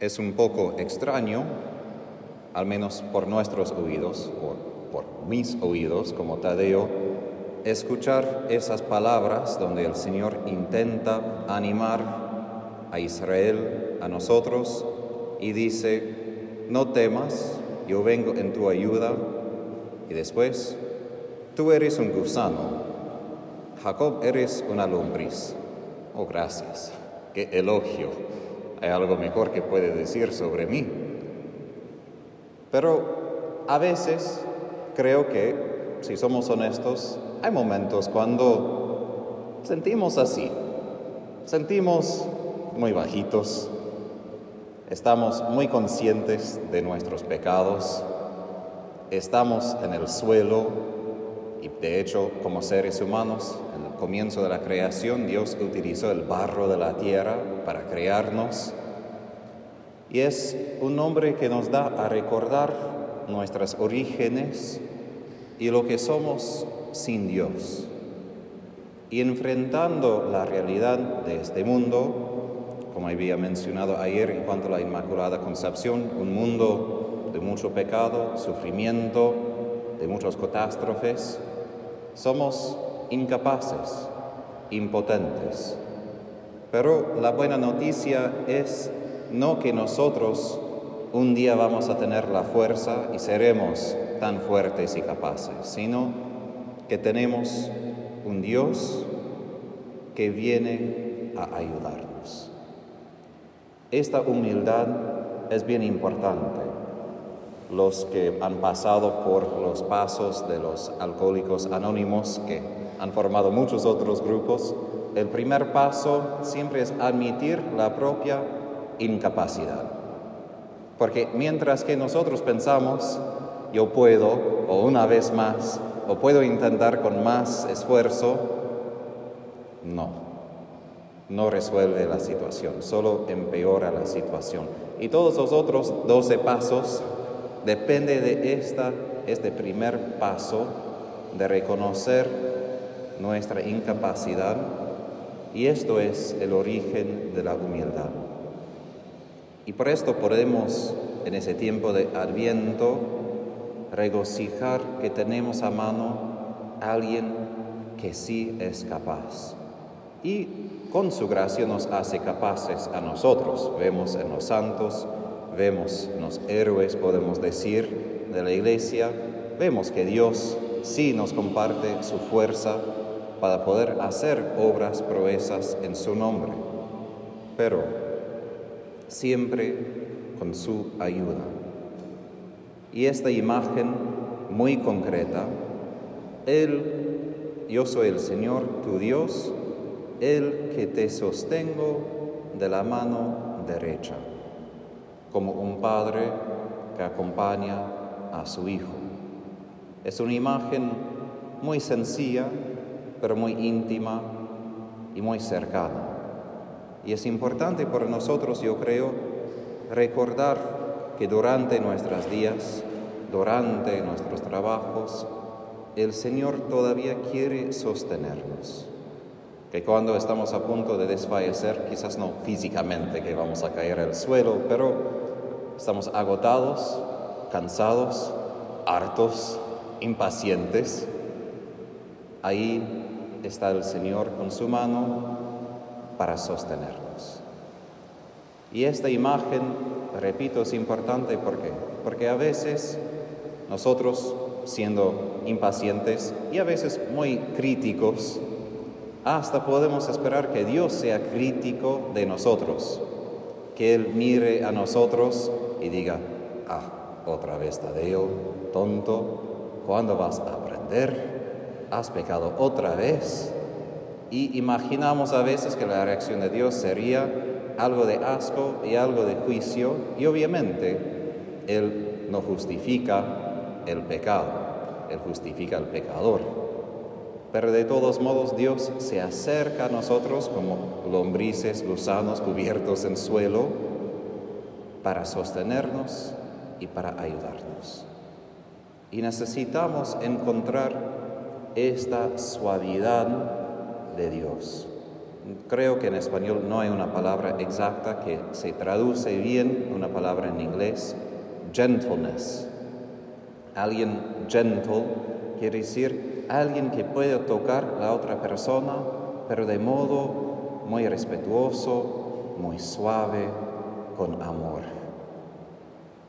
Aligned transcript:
Es 0.00 0.20
un 0.20 0.34
poco 0.34 0.76
extraño, 0.78 1.42
al 2.54 2.66
menos 2.66 3.02
por 3.12 3.26
nuestros 3.26 3.72
oídos, 3.72 4.30
o 4.40 4.92
por 4.92 5.04
mis 5.26 5.56
oídos 5.60 6.12
como 6.12 6.36
Tadeo, 6.36 6.88
escuchar 7.64 8.46
esas 8.48 8.80
palabras 8.80 9.58
donde 9.58 9.84
el 9.84 9.96
Señor 9.96 10.38
intenta 10.46 11.44
animar 11.48 12.88
a 12.92 13.00
Israel, 13.00 13.98
a 14.00 14.06
nosotros, 14.06 14.86
y 15.40 15.52
dice, 15.52 16.14
no 16.68 16.92
temas, 16.92 17.58
yo 17.88 18.04
vengo 18.04 18.34
en 18.34 18.52
tu 18.52 18.68
ayuda, 18.68 19.14
y 20.08 20.14
después, 20.14 20.76
tú 21.56 21.72
eres 21.72 21.98
un 21.98 22.12
gusano, 22.12 22.82
Jacob 23.82 24.22
eres 24.22 24.64
una 24.68 24.86
lombriz. 24.86 25.54
Oh, 26.14 26.26
gracias, 26.26 26.92
qué 27.34 27.48
elogio. 27.52 28.27
Hay 28.80 28.90
algo 28.90 29.16
mejor 29.16 29.50
que 29.50 29.62
puede 29.62 29.92
decir 29.92 30.32
sobre 30.32 30.66
mí. 30.66 30.86
Pero 32.70 33.64
a 33.66 33.78
veces 33.78 34.44
creo 34.94 35.28
que, 35.28 35.98
si 36.00 36.16
somos 36.16 36.48
honestos, 36.50 37.18
hay 37.42 37.50
momentos 37.50 38.08
cuando 38.08 39.60
sentimos 39.62 40.18
así. 40.18 40.50
Sentimos 41.44 42.26
muy 42.76 42.92
bajitos, 42.92 43.70
estamos 44.90 45.42
muy 45.50 45.68
conscientes 45.68 46.60
de 46.70 46.82
nuestros 46.82 47.22
pecados, 47.22 48.04
estamos 49.10 49.76
en 49.82 49.94
el 49.94 50.08
suelo 50.08 50.97
y 51.62 51.68
de 51.68 52.00
hecho 52.00 52.30
como 52.42 52.62
seres 52.62 53.00
humanos, 53.00 53.58
en 53.76 53.86
el 53.86 53.92
comienzo 53.92 54.42
de 54.42 54.48
la 54.48 54.60
creación, 54.60 55.26
Dios 55.26 55.56
utilizó 55.60 56.10
el 56.10 56.22
barro 56.22 56.68
de 56.68 56.76
la 56.76 56.96
tierra 56.96 57.36
para 57.64 57.86
crearnos 57.86 58.72
y 60.10 60.20
es 60.20 60.56
un 60.80 60.96
nombre 60.96 61.34
que 61.34 61.48
nos 61.48 61.70
da 61.70 61.86
a 61.86 62.08
recordar 62.08 62.72
nuestros 63.28 63.76
orígenes 63.78 64.80
y 65.58 65.70
lo 65.70 65.86
que 65.86 65.98
somos 65.98 66.66
sin 66.92 67.28
Dios. 67.28 67.86
Y 69.10 69.20
enfrentando 69.20 70.28
la 70.30 70.44
realidad 70.44 70.98
de 70.98 71.40
este 71.40 71.64
mundo, 71.64 72.88
como 72.94 73.08
había 73.08 73.36
mencionado 73.36 73.98
ayer 73.98 74.30
en 74.30 74.44
cuanto 74.44 74.68
a 74.68 74.70
la 74.70 74.80
Inmaculada 74.80 75.40
Concepción, 75.40 76.10
un 76.18 76.34
mundo 76.34 77.30
de 77.32 77.40
mucho 77.40 77.70
pecado, 77.70 78.38
sufrimiento, 78.38 79.34
de 80.00 80.06
muchas 80.06 80.36
catástrofes, 80.36 81.38
somos 82.18 82.76
incapaces, 83.10 84.08
impotentes. 84.70 85.78
Pero 86.72 87.14
la 87.20 87.30
buena 87.30 87.56
noticia 87.56 88.32
es 88.48 88.90
no 89.30 89.60
que 89.60 89.72
nosotros 89.72 90.58
un 91.12 91.34
día 91.36 91.54
vamos 91.54 91.88
a 91.88 91.96
tener 91.96 92.28
la 92.28 92.42
fuerza 92.42 93.08
y 93.14 93.20
seremos 93.20 93.96
tan 94.18 94.40
fuertes 94.40 94.96
y 94.96 95.02
capaces, 95.02 95.54
sino 95.62 96.08
que 96.88 96.98
tenemos 96.98 97.70
un 98.26 98.42
Dios 98.42 99.06
que 100.16 100.30
viene 100.30 101.32
a 101.36 101.56
ayudarnos. 101.56 102.50
Esta 103.92 104.20
humildad 104.22 104.88
es 105.50 105.64
bien 105.64 105.84
importante. 105.84 106.60
Los 107.70 108.06
que 108.06 108.38
han 108.40 108.56
pasado 108.56 109.24
por 109.24 109.58
los 109.58 109.82
pasos 109.82 110.48
de 110.48 110.58
los 110.58 110.90
alcohólicos 110.98 111.66
anónimos, 111.66 112.40
que 112.46 112.62
han 112.98 113.12
formado 113.12 113.50
muchos 113.50 113.84
otros 113.84 114.22
grupos, 114.22 114.74
el 115.14 115.28
primer 115.28 115.72
paso 115.72 116.38
siempre 116.42 116.80
es 116.80 116.92
admitir 117.00 117.62
la 117.76 117.94
propia 117.94 118.40
incapacidad. 118.98 119.84
Porque 120.98 121.28
mientras 121.34 121.84
que 121.84 121.96
nosotros 121.96 122.42
pensamos, 122.42 123.18
yo 123.72 123.90
puedo, 123.90 124.38
o 124.68 124.80
una 124.82 125.06
vez 125.06 125.32
más, 125.32 125.80
o 126.08 126.16
puedo 126.16 126.42
intentar 126.42 127.02
con 127.02 127.22
más 127.22 127.66
esfuerzo, 127.70 128.36
no, 129.84 130.08
no 131.28 131.50
resuelve 131.50 132.06
la 132.06 132.18
situación, 132.18 132.82
solo 132.82 133.26
empeora 133.28 133.90
la 133.90 134.06
situación. 134.06 134.66
Y 134.98 135.08
todos 135.08 135.36
los 135.36 135.52
otros 135.52 135.92
12 136.06 136.38
pasos 136.38 137.02
depende 137.64 138.20
de 138.20 138.54
esta, 138.54 138.92
este 139.26 139.50
primer 139.50 140.18
paso 140.18 140.66
de 141.36 141.48
reconocer 141.48 142.28
nuestra 143.20 143.62
incapacidad 143.62 144.56
y 145.54 145.66
esto 145.66 146.00
es 146.00 146.36
el 146.40 146.52
origen 146.52 147.32
de 147.34 147.42
la 147.42 147.54
humildad. 147.54 148.10
Y 149.66 149.72
por 149.72 149.88
esto 149.88 150.16
podemos 150.16 150.94
en 151.24 151.34
ese 151.34 151.54
tiempo 151.54 151.92
de 151.92 152.08
adviento 152.14 152.98
regocijar 153.92 154.80
que 155.00 155.10
tenemos 155.10 155.62
a 155.62 155.70
mano 155.70 156.18
a 156.80 156.92
alguien 156.92 157.32
que 158.00 158.14
sí 158.14 158.56
es 158.60 158.84
capaz. 158.84 159.54
Y 160.22 160.48
con 160.92 161.12
su 161.12 161.28
gracia 161.28 161.66
nos 161.66 161.86
hace 161.86 162.18
capaces 162.20 162.88
a 162.94 163.00
nosotros. 163.00 163.72
Vemos 163.78 164.14
en 164.14 164.30
los 164.30 164.44
santos, 164.44 165.06
vemos 165.58 166.08
los 166.20 166.40
héroes, 166.48 166.96
podemos 166.96 167.42
decir, 167.42 168.26
de 168.32 168.42
la 168.42 168.52
iglesia, 168.52 169.10
vemos 169.58 169.90
que 169.90 170.04
Dios 170.04 170.56
sí 170.82 171.12
nos 171.12 171.32
comparte 171.32 172.02
su 172.02 172.18
fuerza 172.18 172.76
para 173.40 173.64
poder 173.64 173.96
hacer 174.00 174.54
obras, 174.58 175.02
proezas 175.02 175.76
en 175.82 175.96
su 175.96 176.14
nombre, 176.14 176.52
pero 177.56 177.82
siempre 179.08 179.76
con 180.38 180.54
su 180.54 180.92
ayuda. 181.00 181.44
Y 182.92 183.06
esta 183.06 183.30
imagen 183.30 183.92
muy 184.50 184.78
concreta, 184.78 185.44
Él, 186.46 187.64
yo 187.68 187.84
soy 187.84 188.08
el 188.08 188.20
Señor, 188.20 188.62
tu 188.82 188.98
Dios, 188.98 189.52
el 190.20 190.72
que 190.74 190.86
te 190.86 191.10
sostengo 191.10 192.00
de 192.58 192.68
la 192.68 192.82
mano 192.82 193.64
derecha, 193.66 194.14
como 195.32 195.52
un 195.52 195.80
padre 195.80 196.30
que 196.96 197.02
acompaña 197.02 197.84
a 198.32 198.44
su 198.46 198.68
hijo. 198.68 198.92
Es 200.04 200.20
una 200.20 200.32
imagen 200.32 200.90
muy 201.62 201.80
sencilla, 201.80 202.46
pero 203.20 203.36
muy 203.36 203.52
íntima 203.52 204.22
y 205.14 205.22
muy 205.22 205.40
cercana. 205.40 206.08
Y 207.04 207.12
es 207.12 207.26
importante 207.26 207.86
para 207.86 208.06
nosotros, 208.06 208.60
yo 208.60 208.76
creo, 208.76 209.12
recordar 209.90 211.14
que 211.18 211.26
durante 211.26 211.80
nuestros 211.80 212.30
días, 212.30 212.82
durante 213.32 214.00
nuestros 214.02 214.42
trabajos, 214.42 215.26
el 215.96 216.12
Señor 216.12 216.68
todavía 216.68 217.16
quiere 217.32 217.72
sostenernos. 217.72 218.86
Que 219.72 219.84
cuando 219.84 220.16
estamos 220.16 220.52
a 220.52 220.62
punto 220.62 220.96
de 220.96 221.06
desfallecer, 221.06 221.86
quizás 221.90 222.18
no 222.18 222.32
físicamente 222.44 223.22
que 223.22 223.34
vamos 223.34 223.64
a 223.64 223.72
caer 223.72 224.00
al 224.00 224.14
suelo, 224.14 224.60
pero 224.68 225.17
estamos 225.78 226.10
agotados, 226.12 226.98
cansados, 227.50 228.30
hartos, 228.84 229.58
impacientes, 230.00 231.06
ahí 232.42 232.82
está 233.42 233.70
el 233.70 233.84
Señor 233.84 234.32
con 234.32 234.50
su 234.50 234.68
mano 234.68 235.38
para 236.18 236.36
sostenernos. 236.36 237.40
Y 238.70 238.84
esta 238.84 239.08
imagen, 239.08 239.62
repito, 240.20 240.60
es 240.60 240.74
importante 240.74 241.38
porque 241.38 241.72
porque 242.08 242.28
a 242.28 242.36
veces 242.36 242.98
nosotros 243.68 244.34
siendo 244.64 245.42
impacientes 245.44 246.32
y 246.52 246.58
a 246.58 246.64
veces 246.64 246.98
muy 247.14 247.36
críticos, 247.36 248.40
hasta 249.24 249.66
podemos 249.66 250.08
esperar 250.08 250.52
que 250.52 250.64
Dios 250.64 250.92
sea 250.92 251.20
crítico 251.20 252.10
de 252.14 252.24
nosotros, 252.24 253.00
que 253.76 253.94
Él 253.94 254.12
mire 254.14 254.64
a 254.64 254.72
nosotros 254.72 255.50
y 255.80 255.88
diga, 255.88 256.18
ah, 256.68 257.22
otra 257.26 257.58
vez 257.58 257.78
Tadeo, 257.78 258.28
tonto, 258.72 259.82
¿cuándo 259.86 260.16
vas 260.16 260.40
a 260.40 260.54
aprender? 260.54 261.86
¿Has 261.90 262.10
pecado 262.10 262.54
otra 262.58 262.94
vez? 262.94 263.52
Y 264.30 264.56
imaginamos 264.58 265.32
a 265.32 265.42
veces 265.42 265.76
que 265.76 265.86
la 265.86 266.04
reacción 266.04 266.40
de 266.40 266.50
Dios 266.50 266.74
sería 266.74 267.28
algo 267.78 268.06
de 268.06 268.16
asco 268.16 268.82
y 268.84 268.96
algo 268.96 269.24
de 269.24 269.36
juicio, 269.36 269.92
y 270.18 270.26
obviamente 270.26 270.98
Él 271.66 272.26
no 272.30 272.40
justifica 272.40 273.82
el 273.86 274.02
pecado, 274.02 274.48
Él 275.10 275.18
justifica 275.18 275.76
al 275.76 275.84
pecador. 275.84 276.40
Pero 277.52 277.72
de 277.72 277.84
todos 277.84 278.20
modos 278.20 278.56
Dios 278.56 278.92
se 278.98 279.22
acerca 279.22 279.86
a 279.86 279.88
nosotros 279.88 280.50
como 280.50 281.02
lombrices, 281.10 281.86
gusanos 281.86 282.42
cubiertos 282.42 283.04
en 283.06 283.16
suelo 283.16 283.88
para 285.02 285.24
sostenernos 285.24 286.34
y 286.80 286.86
para 286.86 287.20
ayudarnos. 287.20 288.04
Y 289.10 289.22
necesitamos 289.22 290.16
encontrar 290.20 290.92
esta 291.74 292.36
suavidad 292.38 293.26
de 294.16 294.30
Dios. 294.30 294.88
Creo 295.68 295.98
que 295.98 296.08
en 296.08 296.14
español 296.14 296.64
no 296.68 296.80
hay 296.80 296.90
una 296.90 297.12
palabra 297.12 297.56
exacta 297.58 298.20
que 298.20 298.38
se 298.52 298.72
traduce 298.72 299.38
bien, 299.38 299.90
una 299.94 300.08
palabra 300.08 300.48
en 300.48 300.60
inglés, 300.60 301.16
gentleness. 301.72 302.68
Alguien 303.74 304.20
gentle 304.48 305.04
quiere 305.58 305.78
decir 305.78 306.46
alguien 306.48 306.90
que 306.90 307.04
puede 307.04 307.38
tocar 307.38 307.94
a 307.96 308.00
la 308.00 308.12
otra 308.12 308.40
persona, 308.40 308.94
pero 309.48 309.66
de 309.66 309.78
modo 309.78 310.82
muy 310.86 311.06
respetuoso, 311.06 312.54
muy 312.58 312.78
suave, 312.78 313.48
con 314.18 314.42
amor. 314.42 314.82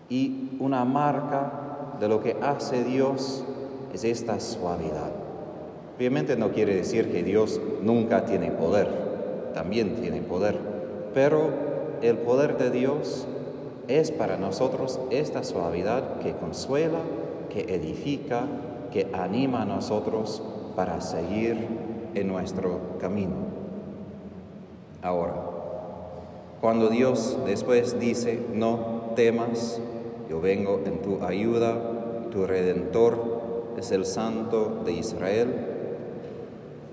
Y 0.09 0.51
una 0.59 0.85
marca 0.85 1.97
de 1.99 2.07
lo 2.07 2.21
que 2.21 2.37
hace 2.41 2.83
Dios 2.83 3.43
es 3.93 4.03
esta 4.03 4.39
suavidad. 4.39 5.11
Obviamente 5.97 6.37
no 6.37 6.51
quiere 6.51 6.75
decir 6.75 7.11
que 7.11 7.23
Dios 7.23 7.59
nunca 7.81 8.23
tiene 8.25 8.51
poder, 8.51 9.51
también 9.53 9.95
tiene 9.95 10.21
poder, 10.21 10.57
pero 11.13 11.49
el 12.01 12.17
poder 12.19 12.57
de 12.57 12.69
Dios 12.69 13.27
es 13.89 14.11
para 14.11 14.37
nosotros 14.37 14.99
esta 15.09 15.43
suavidad 15.43 16.19
que 16.19 16.33
consuela, 16.33 16.99
que 17.49 17.61
edifica, 17.75 18.43
que 18.93 19.09
anima 19.13 19.63
a 19.63 19.65
nosotros 19.65 20.41
para 20.75 21.01
seguir 21.01 21.67
en 22.13 22.27
nuestro 22.27 22.79
camino. 22.99 23.35
Ahora, 25.01 25.58
cuando 26.61 26.89
Dios 26.89 27.37
después 27.45 27.99
dice, 27.99 28.39
no 28.53 29.11
temas, 29.15 29.79
yo 30.29 30.41
vengo 30.41 30.81
en 30.85 31.01
tu 31.01 31.23
ayuda, 31.23 31.77
tu 32.31 32.45
redentor 32.45 33.73
es 33.77 33.91
el 33.91 34.05
Santo 34.05 34.81
de 34.85 34.93
Israel, 34.93 35.47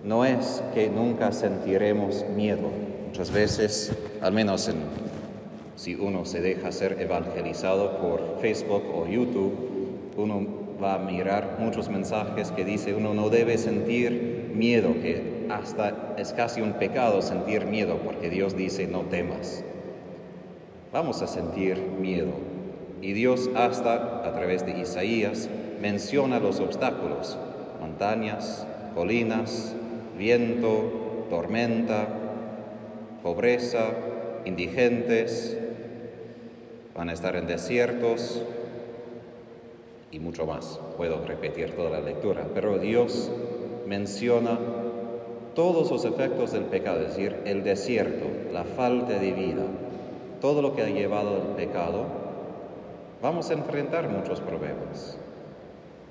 no 0.04 0.24
es 0.24 0.62
que 0.72 0.88
nunca 0.88 1.32
sentiremos 1.32 2.24
miedo. 2.36 2.70
Muchas 3.08 3.32
veces, 3.32 3.92
al 4.20 4.32
menos 4.32 4.68
en, 4.68 4.76
si 5.74 5.96
uno 5.96 6.24
se 6.24 6.40
deja 6.40 6.70
ser 6.70 7.00
evangelizado 7.00 7.98
por 7.98 8.38
Facebook 8.40 8.84
o 8.94 9.06
YouTube, 9.08 9.52
uno 10.16 10.46
va 10.82 10.94
a 10.94 10.98
mirar 10.98 11.56
muchos 11.58 11.88
mensajes 11.88 12.50
que 12.52 12.64
dice 12.64 12.94
uno 12.94 13.14
no 13.14 13.30
debe 13.30 13.58
sentir 13.58 14.52
miedo, 14.54 14.94
que 14.94 15.35
hasta 15.50 16.14
es 16.16 16.32
casi 16.32 16.60
un 16.60 16.74
pecado 16.74 17.22
sentir 17.22 17.66
miedo 17.66 17.98
porque 18.04 18.30
Dios 18.30 18.56
dice 18.56 18.86
no 18.86 19.00
temas. 19.02 19.64
Vamos 20.92 21.22
a 21.22 21.26
sentir 21.26 21.78
miedo. 22.00 22.32
Y 23.02 23.12
Dios 23.12 23.50
hasta 23.54 24.26
a 24.26 24.32
través 24.32 24.64
de 24.64 24.78
Isaías 24.78 25.48
menciona 25.80 26.40
los 26.40 26.60
obstáculos, 26.60 27.36
montañas, 27.80 28.66
colinas, 28.94 29.74
viento, 30.16 31.26
tormenta, 31.28 32.08
pobreza, 33.22 33.90
indigentes, 34.44 35.58
van 36.94 37.10
a 37.10 37.12
estar 37.12 37.36
en 37.36 37.46
desiertos 37.46 38.42
y 40.10 40.18
mucho 40.18 40.46
más. 40.46 40.80
Puedo 40.96 41.24
repetir 41.26 41.76
toda 41.76 41.90
la 41.90 42.00
lectura, 42.00 42.46
pero 42.54 42.78
Dios 42.78 43.30
menciona 43.86 44.58
todos 45.56 45.90
los 45.90 46.04
efectos 46.04 46.52
del 46.52 46.64
pecado, 46.64 47.00
es 47.00 47.16
decir, 47.16 47.34
el 47.46 47.64
desierto, 47.64 48.26
la 48.52 48.64
falta 48.64 49.18
de 49.18 49.32
vida, 49.32 49.64
todo 50.40 50.60
lo 50.60 50.76
que 50.76 50.82
ha 50.82 50.88
llevado 50.88 51.34
al 51.34 51.56
pecado, 51.56 52.04
vamos 53.22 53.50
a 53.50 53.54
enfrentar 53.54 54.08
muchos 54.10 54.40
problemas. 54.40 55.18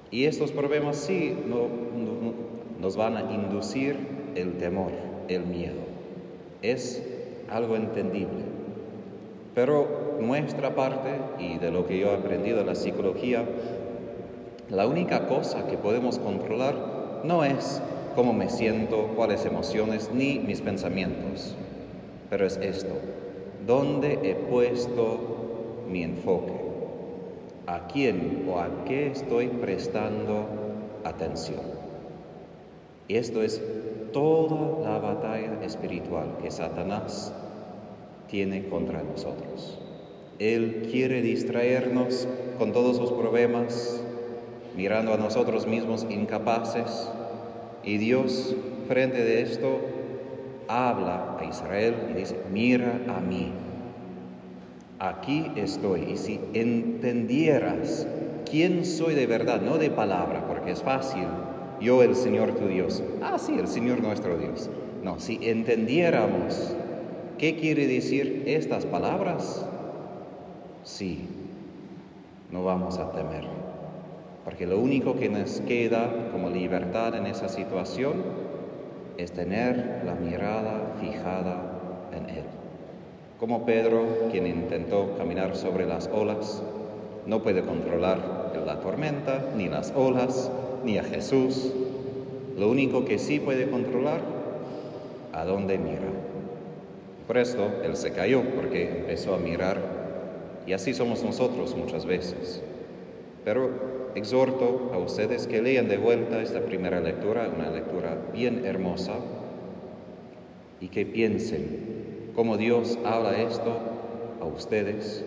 Y 0.10 0.26
estos 0.26 0.52
problemas 0.52 0.98
sí 0.98 1.38
nos 2.80 2.98
van 2.98 3.18
a 3.18 3.32
inducir 3.32 3.98
el 4.36 4.58
temor, 4.58 4.92
el 5.28 5.46
miedo. 5.46 5.86
Es 6.64 7.04
algo 7.50 7.76
entendible. 7.76 8.44
Pero 9.54 10.18
nuestra 10.22 10.74
parte, 10.74 11.12
y 11.40 11.60
de 11.60 11.70
lo 11.70 11.86
que 11.86 12.00
yo 12.00 12.08
he 12.08 12.16
aprendido 12.16 12.62
en 12.62 12.68
la 12.68 12.76
psicología, 12.76 13.46
la 14.70 14.88
única 14.88 15.28
cosa 15.28 15.68
que 15.68 15.78
podemos 15.78 16.18
controlar 16.18 17.22
no 17.24 17.44
es 17.44 17.82
cómo 18.16 18.34
me 18.34 18.50
siento, 18.50 19.10
cuáles 19.16 19.46
emociones, 19.46 20.10
ni 20.14 20.40
mis 20.40 20.62
pensamientos, 20.62 21.56
pero 22.30 22.46
es 22.46 22.58
esto, 22.58 22.94
¿dónde 23.68 24.20
he 24.24 24.36
puesto 24.36 25.84
mi 25.90 26.04
enfoque? 26.04 26.54
¿A 27.68 27.88
quién 27.88 28.46
o 28.50 28.60
a 28.60 28.86
qué 28.86 29.08
estoy 29.08 29.48
prestando 29.48 30.48
atención? 31.04 31.62
Y 33.08 33.18
esto 33.18 33.44
es 33.44 33.62
toda 34.14 34.90
la 34.90 35.00
batalla 35.00 35.64
espiritual 35.64 36.38
que 36.42 36.50
Satanás 36.50 37.34
tiene 38.30 38.68
contra 38.68 39.04
nosotros. 39.04 39.78
Él 40.40 40.88
quiere 40.92 41.22
distraernos 41.22 42.28
con 42.58 42.72
todos 42.72 42.98
sus 42.98 43.12
problemas, 43.12 44.02
mirando 44.76 45.14
a 45.14 45.18
nosotros 45.18 45.68
mismos 45.68 46.06
incapaces, 46.10 47.10
y 47.86 47.98
Dios, 47.98 48.56
frente 48.88 49.24
de 49.24 49.42
esto, 49.42 49.80
habla 50.68 51.38
a 51.40 51.46
Israel 51.46 51.96
y 52.10 52.14
dice, 52.14 52.40
mira 52.52 53.00
a 53.08 53.20
mí, 53.20 53.52
aquí 55.00 55.52
estoy. 55.56 56.12
Y 56.12 56.18
si 56.18 56.40
entendieras 56.54 58.08
quién 58.50 58.86
soy 58.86 59.14
de 59.14 59.28
verdad, 59.28 59.62
no 59.62 59.78
de 59.78 59.90
palabra, 59.90 60.48
porque 60.48 60.72
es 60.72 60.82
fácil, 60.82 61.28
yo 61.80 62.02
el 62.04 62.16
Señor 62.16 62.54
tu 62.56 62.68
Dios. 62.68 63.04
Ah, 63.22 63.38
sí, 63.38 63.56
el 63.60 63.68
Señor 63.68 64.02
nuestro 64.02 64.38
Dios. 64.38 64.70
No, 65.04 65.20
si 65.20 65.40
entendiéramos 65.42 66.76
qué 67.38 67.56
quiere 67.58 67.86
decir 67.86 68.44
estas 68.48 68.86
palabras, 68.86 69.66
sí, 70.84 71.28
no 72.52 72.64
vamos 72.64 72.98
a 72.98 73.12
temer. 73.12 73.46
Porque 74.46 74.68
lo 74.68 74.80
único 74.80 75.16
que 75.16 75.28
nos 75.28 75.60
queda 75.62 76.30
como 76.32 76.52
libertad 76.52 77.16
en 77.16 77.26
esa 77.26 77.50
situación 77.50 78.14
es 79.18 79.32
tener 79.32 80.04
la 80.06 80.14
mirada 80.14 80.96
fijada 81.02 82.10
en 82.16 82.30
Él. 82.30 82.44
Como 83.40 83.66
Pedro, 83.66 84.06
quien 84.32 84.46
intentó 84.46 85.18
caminar 85.18 85.56
sobre 85.56 85.88
las 85.88 86.08
olas, 86.08 86.62
no 87.26 87.42
puede 87.42 87.64
controlar 87.64 88.54
la 88.66 88.80
tormenta, 88.80 89.46
ni 89.56 89.68
las 89.68 89.94
olas, 89.96 90.52
ni 90.84 90.98
a 90.98 91.04
Jesús. 91.04 91.72
Lo 92.58 92.70
único 92.70 93.04
que 93.06 93.20
sí 93.20 93.40
puede 93.40 93.70
controlar, 93.70 94.22
a 95.34 95.44
dónde 95.44 95.78
mira. 95.78 96.02
Por 97.28 97.38
esto 97.38 97.68
él 97.84 97.96
se 97.96 98.12
cayó, 98.12 98.44
porque 98.56 99.00
empezó 99.00 99.36
a 99.36 99.40
mirar, 99.40 99.78
y 100.66 100.74
así 100.74 100.94
somos 100.94 101.24
nosotros 101.24 101.76
muchas 101.76 102.06
veces. 102.06 102.62
Pero 103.44 103.95
exhorto 104.16 104.92
a 104.94 104.98
ustedes 104.98 105.46
que 105.48 105.62
lean 105.62 105.88
de 105.88 105.98
vuelta 105.98 106.42
esta 106.42 106.62
primera 106.62 107.02
lectura, 107.02 107.52
una 107.54 107.70
lectura 107.70 108.18
bien 108.34 108.66
hermosa, 108.66 109.16
y 110.80 110.88
que 110.88 111.06
piensen 111.06 112.32
cómo 112.36 112.58
Dios 112.58 112.98
habla 113.06 113.42
esto 113.42 113.78
a 114.42 114.46
ustedes 114.46 115.26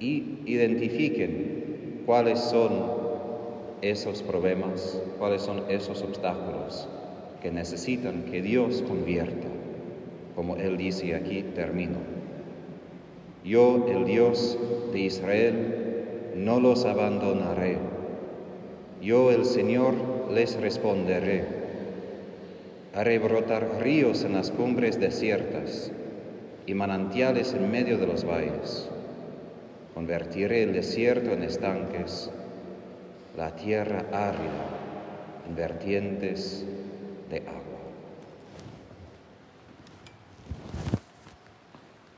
y 0.00 0.38
identifiquen 0.46 2.02
cuáles 2.06 2.40
son 2.40 2.72
esos 3.82 4.22
problemas, 4.22 5.00
cuáles 5.18 5.42
son 5.42 5.62
esos 5.68 6.02
obstáculos 6.02 6.88
que 7.42 7.50
necesitan 7.50 8.22
que 8.24 8.40
Dios 8.40 8.82
convierta, 8.86 9.48
como 10.36 10.56
Él 10.56 10.76
dice 10.76 11.14
aquí, 11.14 11.42
termino. 11.54 11.98
Yo, 13.44 13.86
el 13.88 14.04
Dios 14.04 14.56
de 14.92 15.00
Israel, 15.00 16.32
no 16.36 16.60
los 16.60 16.84
abandonaré. 16.84 17.91
Yo 19.02 19.32
el 19.32 19.44
Señor 19.44 19.94
les 20.32 20.54
responderé. 20.60 21.44
Haré 22.94 23.18
brotar 23.18 23.80
ríos 23.80 24.22
en 24.22 24.34
las 24.34 24.52
cumbres 24.52 25.00
desiertas 25.00 25.90
y 26.66 26.74
manantiales 26.74 27.52
en 27.52 27.68
medio 27.68 27.98
de 27.98 28.06
los 28.06 28.24
valles. 28.24 28.88
Convertiré 29.92 30.62
el 30.62 30.72
desierto 30.72 31.32
en 31.32 31.42
estanques, 31.42 32.30
la 33.36 33.56
tierra 33.56 34.04
árida 34.12 34.68
en 35.48 35.56
vertientes 35.56 36.64
de 37.28 37.38
agua. 37.38 37.61